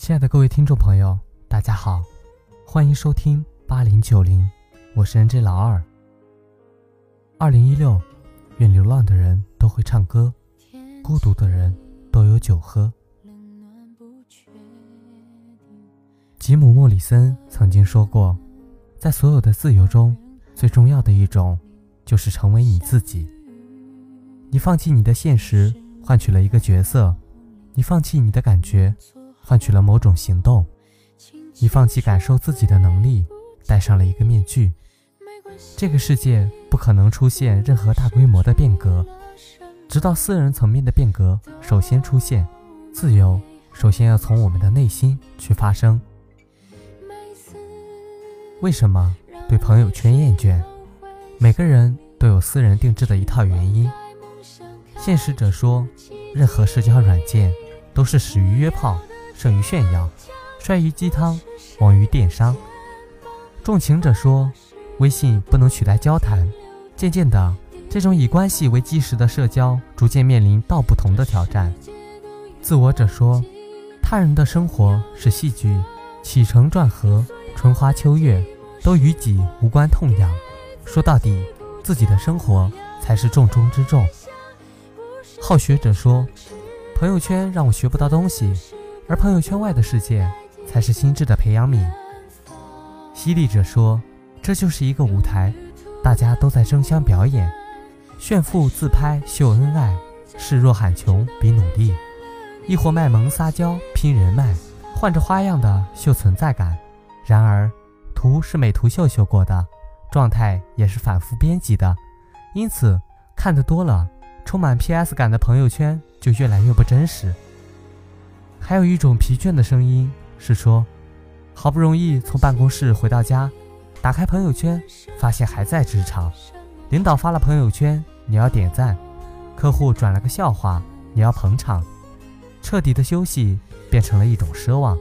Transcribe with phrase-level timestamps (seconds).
[0.00, 1.16] 亲爱的各位听众朋友，
[1.46, 2.02] 大家好，
[2.66, 4.48] 欢迎收听八零九零，
[4.96, 5.80] 我是 NJ 老二。
[7.36, 8.00] 二零一六，
[8.56, 10.32] 愿流浪的人都会唱歌，
[11.04, 11.76] 孤独的人
[12.10, 12.90] 都有酒喝。
[16.38, 18.34] 吉姆·莫里森曾经说过，
[18.98, 20.16] 在所有的自由中，
[20.54, 21.58] 最重要的一种，
[22.06, 23.28] 就是成为你自己。
[24.48, 25.70] 你放弃你的现实，
[26.02, 27.14] 换取了一个角色；
[27.74, 28.96] 你放弃你的感觉。
[29.42, 30.64] 换取了某种行动，
[31.58, 33.24] 你放弃感受自己的能力，
[33.66, 34.72] 戴上了一个面具。
[35.76, 39.04] 这个世界不可能出现任何大规模的变革，
[39.88, 42.46] 直到私人层面的变革首先出现。
[42.92, 43.40] 自由
[43.72, 46.00] 首先要从我们的内心去发生。
[48.60, 49.14] 为什么
[49.48, 50.62] 对朋友圈厌倦？
[51.38, 53.90] 每个人都有私人定制的一套原因。
[54.98, 55.86] 现实者说，
[56.34, 57.52] 任何社交软件
[57.94, 59.00] 都是始于约炮。
[59.40, 60.06] 胜于炫耀，
[60.58, 61.40] 衰于鸡汤，
[61.78, 62.54] 亡于电商。
[63.64, 64.52] 重情者说，
[64.98, 66.46] 微信不能取代交谈。
[66.94, 67.54] 渐渐的，
[67.88, 71.72] 这种以关系为基石的社交逐渐面临道不同的挑战。
[72.60, 73.42] 自我者说，
[74.02, 75.74] 他人的生活是戏剧，
[76.22, 77.24] 起承转合，
[77.56, 78.44] 春花秋月，
[78.82, 80.30] 都与己无关痛痒。
[80.84, 81.42] 说到底，
[81.82, 84.06] 自己的生活才是重中之重。
[85.40, 86.26] 好学者说，
[86.94, 88.52] 朋友圈让我学不到东西。
[89.10, 90.30] 而朋友圈外的世界
[90.68, 91.84] 才是心智的培养皿。
[93.12, 94.00] 犀利者说
[94.40, 95.52] ：“这就是一个舞台，
[96.00, 97.50] 大家都在争相表演，
[98.20, 99.92] 炫富、自拍、秀恩爱，
[100.38, 101.92] 示弱喊穷比努力，
[102.68, 104.54] 亦或卖萌撒娇拼人脉，
[104.94, 106.78] 换着花样的秀存在感。
[107.26, 107.68] 然而，
[108.14, 109.66] 图是美图秀秀过的，
[110.12, 111.96] 状态也是反复编辑的，
[112.54, 112.96] 因此
[113.34, 114.08] 看得多了，
[114.44, 117.34] 充满 PS 感的朋友圈就越来越不真实。”
[118.60, 120.08] 还有一种疲倦的声音
[120.38, 120.86] 是说，
[121.54, 123.50] 好不容易从办公室回到家，
[124.00, 124.80] 打开朋友圈，
[125.18, 126.30] 发现还在职场。
[126.90, 128.94] 领导发了朋友圈，你要点赞；
[129.56, 130.80] 客户转了个笑话，
[131.14, 131.84] 你要捧场。
[132.62, 133.58] 彻底的休息
[133.90, 134.96] 变成了一种奢望。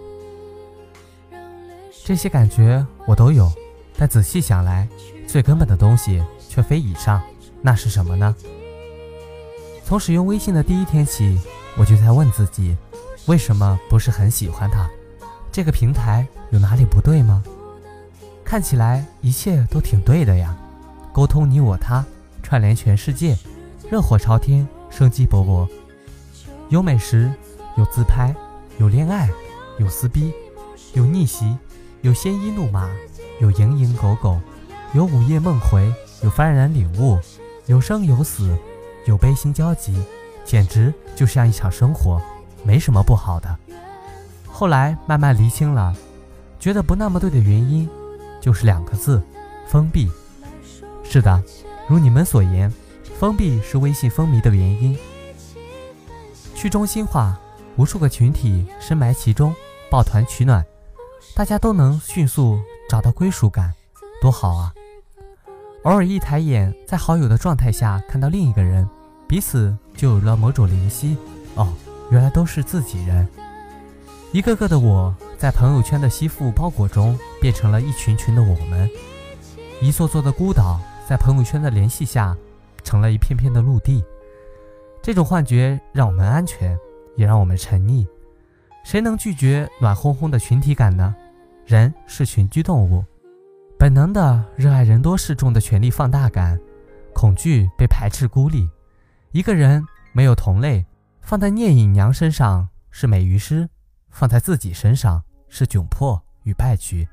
[2.06, 3.52] 这些感觉我都有，
[3.98, 4.88] 但仔细想来，
[5.28, 7.22] 最根本的东西却非以上。
[7.62, 8.34] 那是什么呢？
[9.84, 11.40] 从使用微信的第一天起，
[11.78, 12.76] 我就在问自己。
[13.26, 14.90] 为什么不是很喜欢它？
[15.52, 17.44] 这个平台有哪里不对吗？
[18.44, 20.58] 看起来一切都挺对的呀，
[21.14, 22.04] 沟通你我他，
[22.42, 23.38] 串联全世界，
[23.92, 25.68] 热火朝天，生机勃勃。
[26.70, 27.32] 有美食，
[27.78, 28.34] 有自拍，
[28.80, 29.30] 有恋爱，
[29.78, 30.34] 有撕逼，
[30.94, 31.56] 有逆袭，
[32.02, 32.90] 有鲜衣怒马，
[33.40, 34.40] 有蝇营狗苟，
[34.94, 35.94] 有午夜梦回，
[36.24, 37.20] 有幡然领悟，
[37.68, 38.58] 有生有死，
[39.06, 40.04] 有悲心交集，
[40.44, 42.20] 简直就像一场生活。
[42.64, 43.58] 没什么不好的，
[44.48, 45.96] 后来慢慢厘清了，
[46.60, 47.90] 觉得不那么对的原因，
[48.42, 49.22] 就是两个字：
[49.68, 50.10] 封闭。
[51.04, 51.42] 是的，
[51.88, 52.72] 如你们所言，
[53.18, 54.98] 封闭是微信风靡的原因。
[56.54, 57.40] 去中心化，
[57.78, 59.56] 无数个群体深埋其中，
[59.90, 60.64] 抱团取暖，
[61.36, 62.60] 大家都能迅速
[62.90, 63.74] 找到归属感，
[64.22, 64.74] 多好啊！
[65.84, 68.88] 偶尔一抬眼，在好友的状态下看到另一个人，
[69.28, 71.18] 彼此就有了某种灵犀。
[71.56, 71.74] 哦。
[72.10, 73.28] 原来都是自己人，
[74.32, 78.88] 一个个的我在朋友圈的吸附包裹中，变成了一群群的我们；
[79.80, 82.36] 一座座的孤岛在朋友圈的联系下，
[82.84, 84.04] 成了一片片的陆地。
[85.04, 86.78] 这种幻觉让我们安全，
[87.16, 88.06] 也让我们沉溺。
[88.84, 91.16] 谁能拒绝暖烘烘的群体感呢？
[91.66, 93.06] 人是群居动物，
[93.78, 96.60] 本能的热爱人多势众的权力放大感，
[97.14, 98.68] 恐惧被排斥孤立。
[99.32, 100.84] 一个人没有同类。
[101.22, 103.70] 放在聂隐娘身上是美于诗，
[104.10, 107.08] 放在自己身上是窘迫与败局。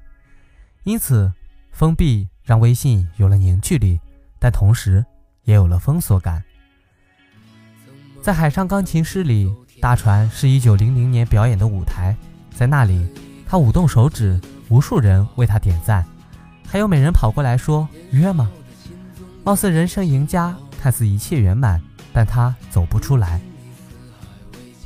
[0.84, 1.32] 因此，
[1.70, 4.00] 封闭让微信有了凝聚力，
[4.38, 5.04] 但同时
[5.44, 6.42] 也有了封锁感。
[8.22, 12.16] 在《海上钢琴师》里，大船是一九零零年表演的舞台，
[12.54, 13.06] 在那里，
[13.46, 16.04] 他舞动手指，无数人为他点赞，
[16.66, 18.50] 还有美人跑过来说约吗？
[19.44, 21.80] 貌似人生赢家，看似一切圆满，
[22.12, 23.40] 但他走不出来。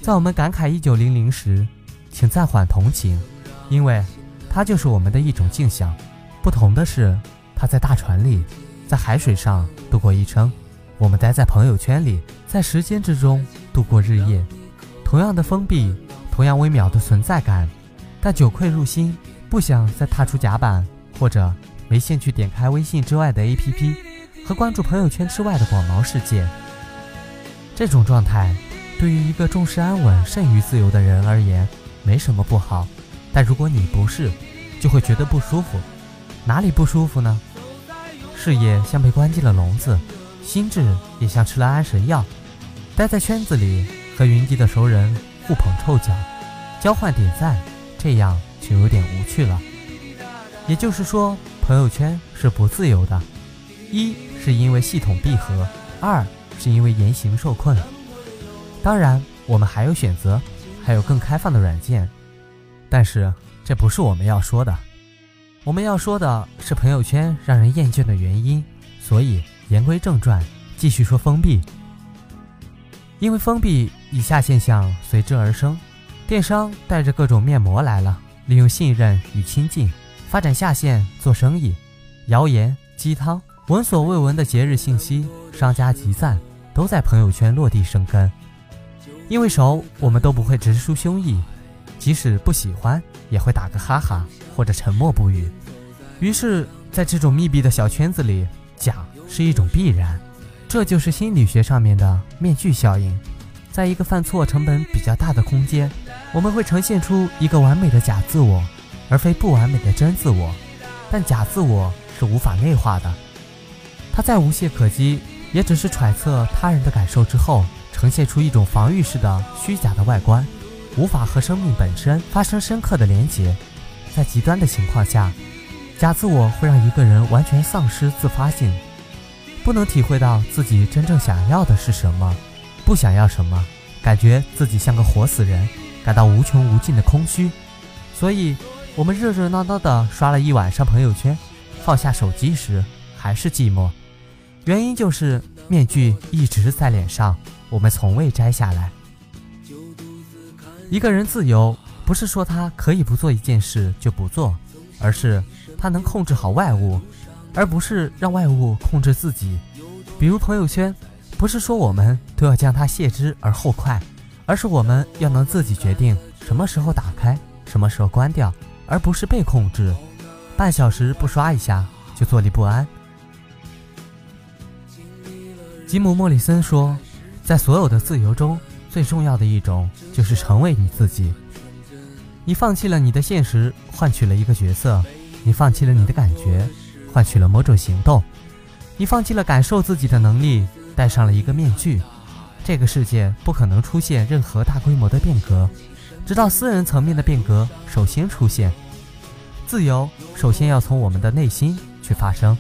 [0.02, 1.66] 在我们感慨一九零零时，
[2.10, 3.20] 请暂缓同情，
[3.68, 4.02] 因为
[4.48, 5.94] 它就是我们的一种镜像。
[6.42, 7.16] 不同的是，
[7.54, 8.42] 它在大船里，
[8.88, 10.50] 在海水上度过一生；
[10.96, 12.18] 我们待在朋友圈里，
[12.48, 13.44] 在时间之中
[13.74, 14.42] 度过日夜。
[15.04, 15.94] 同样的封闭，
[16.32, 17.68] 同样微妙的存在感，
[18.22, 19.14] 但酒愧入心，
[19.50, 20.82] 不想再踏出甲板，
[21.18, 21.52] 或者
[21.88, 23.94] 没兴趣点开微信之外的 APP
[24.46, 26.48] 和关注朋友圈之外的广袤世界。
[27.76, 28.56] 这种状态。
[29.00, 31.66] 对于一个重视安稳甚于自由的人而言，
[32.02, 32.86] 没什么不好。
[33.32, 34.30] 但如果你不是，
[34.78, 35.80] 就会觉得不舒服。
[36.44, 37.40] 哪里不舒服呢？
[38.36, 39.98] 事业像被关进了笼子，
[40.44, 40.84] 心智
[41.18, 42.22] 也像吃了安神药，
[42.94, 43.86] 待在圈子里
[44.18, 45.16] 和云集的熟人
[45.46, 46.14] 互捧臭脚，
[46.78, 47.58] 交换点赞，
[47.98, 49.58] 这样就有点无趣了。
[50.66, 53.18] 也就是说，朋友圈是不自由的。
[53.90, 54.14] 一
[54.44, 55.66] 是因为系统闭合，
[56.02, 56.22] 二
[56.58, 57.74] 是因为言行受困。
[58.82, 60.40] 当然，我们还有选择，
[60.84, 62.08] 还有更开放的软件，
[62.88, 63.32] 但是
[63.64, 64.74] 这不是我们要说的。
[65.64, 68.64] 我们要说的是朋友圈让人厌倦的原因。
[69.00, 70.42] 所以言归正传，
[70.76, 71.60] 继续说封闭。
[73.18, 75.76] 因为封闭，以下现象随之而生：
[76.26, 79.92] 电商带着各种面膜来了，利用信任与亲近
[80.28, 81.74] 发展下线做生意，
[82.28, 83.40] 谣言、鸡汤。
[83.68, 86.38] 闻所未闻的节日信息，商家集赞，
[86.72, 88.30] 都在朋友圈落地生根。
[89.30, 91.36] 因为熟，我们都不会直抒胸臆，
[92.00, 93.00] 即使不喜欢，
[93.30, 95.48] 也会打个哈哈或者沉默不语。
[96.18, 98.44] 于是，在这种密闭的小圈子里，
[98.76, 100.18] 假是一种必然。
[100.68, 103.16] 这就是心理学上面的面具效应。
[103.70, 105.88] 在一个犯错成本比较大的空间，
[106.32, 108.60] 我们会呈现出一个完美的假自我，
[109.08, 110.52] 而非不完美的真自我。
[111.08, 113.14] 但假自我是无法内化的。
[114.12, 115.20] 他再无懈可击，
[115.52, 117.64] 也只是揣测他人的感受之后，
[118.00, 120.46] 呈现出一种防御式的虚假的外观，
[120.96, 123.54] 无法和生命本身发生深刻的连结。
[124.16, 125.30] 在极端的情况下，
[125.98, 128.72] 假自我会让一个人完全丧失自发性，
[129.62, 132.34] 不能体会到自己真正想要的是什么，
[132.86, 133.62] 不想要什么，
[134.02, 135.68] 感觉自己像个活死人，
[136.02, 137.50] 感到无穷无尽的空虚。
[138.18, 138.56] 所以，
[138.96, 141.36] 我们热热闹闹地刷了一晚上朋友圈，
[141.84, 142.82] 放下手机时
[143.14, 143.90] 还是寂寞。
[144.64, 147.36] 原因就是面具一直在脸上，
[147.70, 148.90] 我们从未摘下来。
[150.90, 154.54] 一个人自由，不是说他可以不做一件事就不做，
[155.00, 155.42] 而是
[155.78, 157.00] 他能控制好外物，
[157.54, 159.58] 而不是让外物控制自己。
[160.18, 160.94] 比如朋友圈，
[161.38, 164.02] 不是说我们都要将它卸之而后快，
[164.46, 168.52] 而是我们要能自己决定什么时候打开，什么时候关掉，
[168.86, 169.94] 而不是被控制。
[170.56, 172.86] 半小时不刷一下就坐立不安。
[175.86, 176.96] 吉姆·莫里森说
[177.50, 178.56] ：“在所有的自由中，
[178.88, 181.34] 最重要的一种就是成为你自己。
[182.44, 185.02] 你放弃了你的现实，换取了一个角色；
[185.42, 186.64] 你放弃了你的感觉，
[187.12, 188.22] 换取了某种行动；
[188.96, 190.64] 你放弃了感受自己的能力，
[190.94, 192.00] 戴上了一个面具。
[192.62, 195.68] 这个世界不可能出现任何大规模的变革，
[196.24, 198.70] 直到私人层面的变革首先出现。
[199.66, 202.56] 自由首先要从我们的内心去发生。”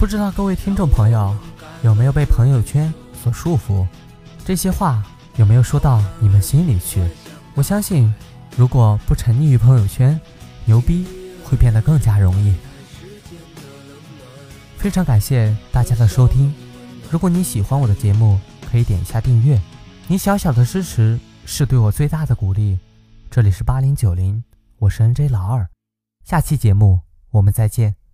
[0.00, 1.36] 不知道各位听众朋友
[1.82, 3.86] 有没有被朋友圈所束缚？
[4.44, 5.02] 这些话
[5.36, 7.02] 有没有说到你们心里去？
[7.54, 8.12] 我相信，
[8.56, 10.18] 如果不沉溺于朋友圈，
[10.64, 11.06] 牛逼
[11.44, 12.54] 会变得更加容易。
[14.76, 16.52] 非常感谢大家的收听。
[17.10, 18.38] 如果你喜欢我的节目，
[18.70, 19.60] 可以点一下订阅。
[20.06, 22.78] 你小小的支持是对我最大的鼓励。
[23.30, 24.42] 这里是八零九零，
[24.78, 25.68] 我是 N J 老二。
[26.24, 28.07] 下期节目我们再见。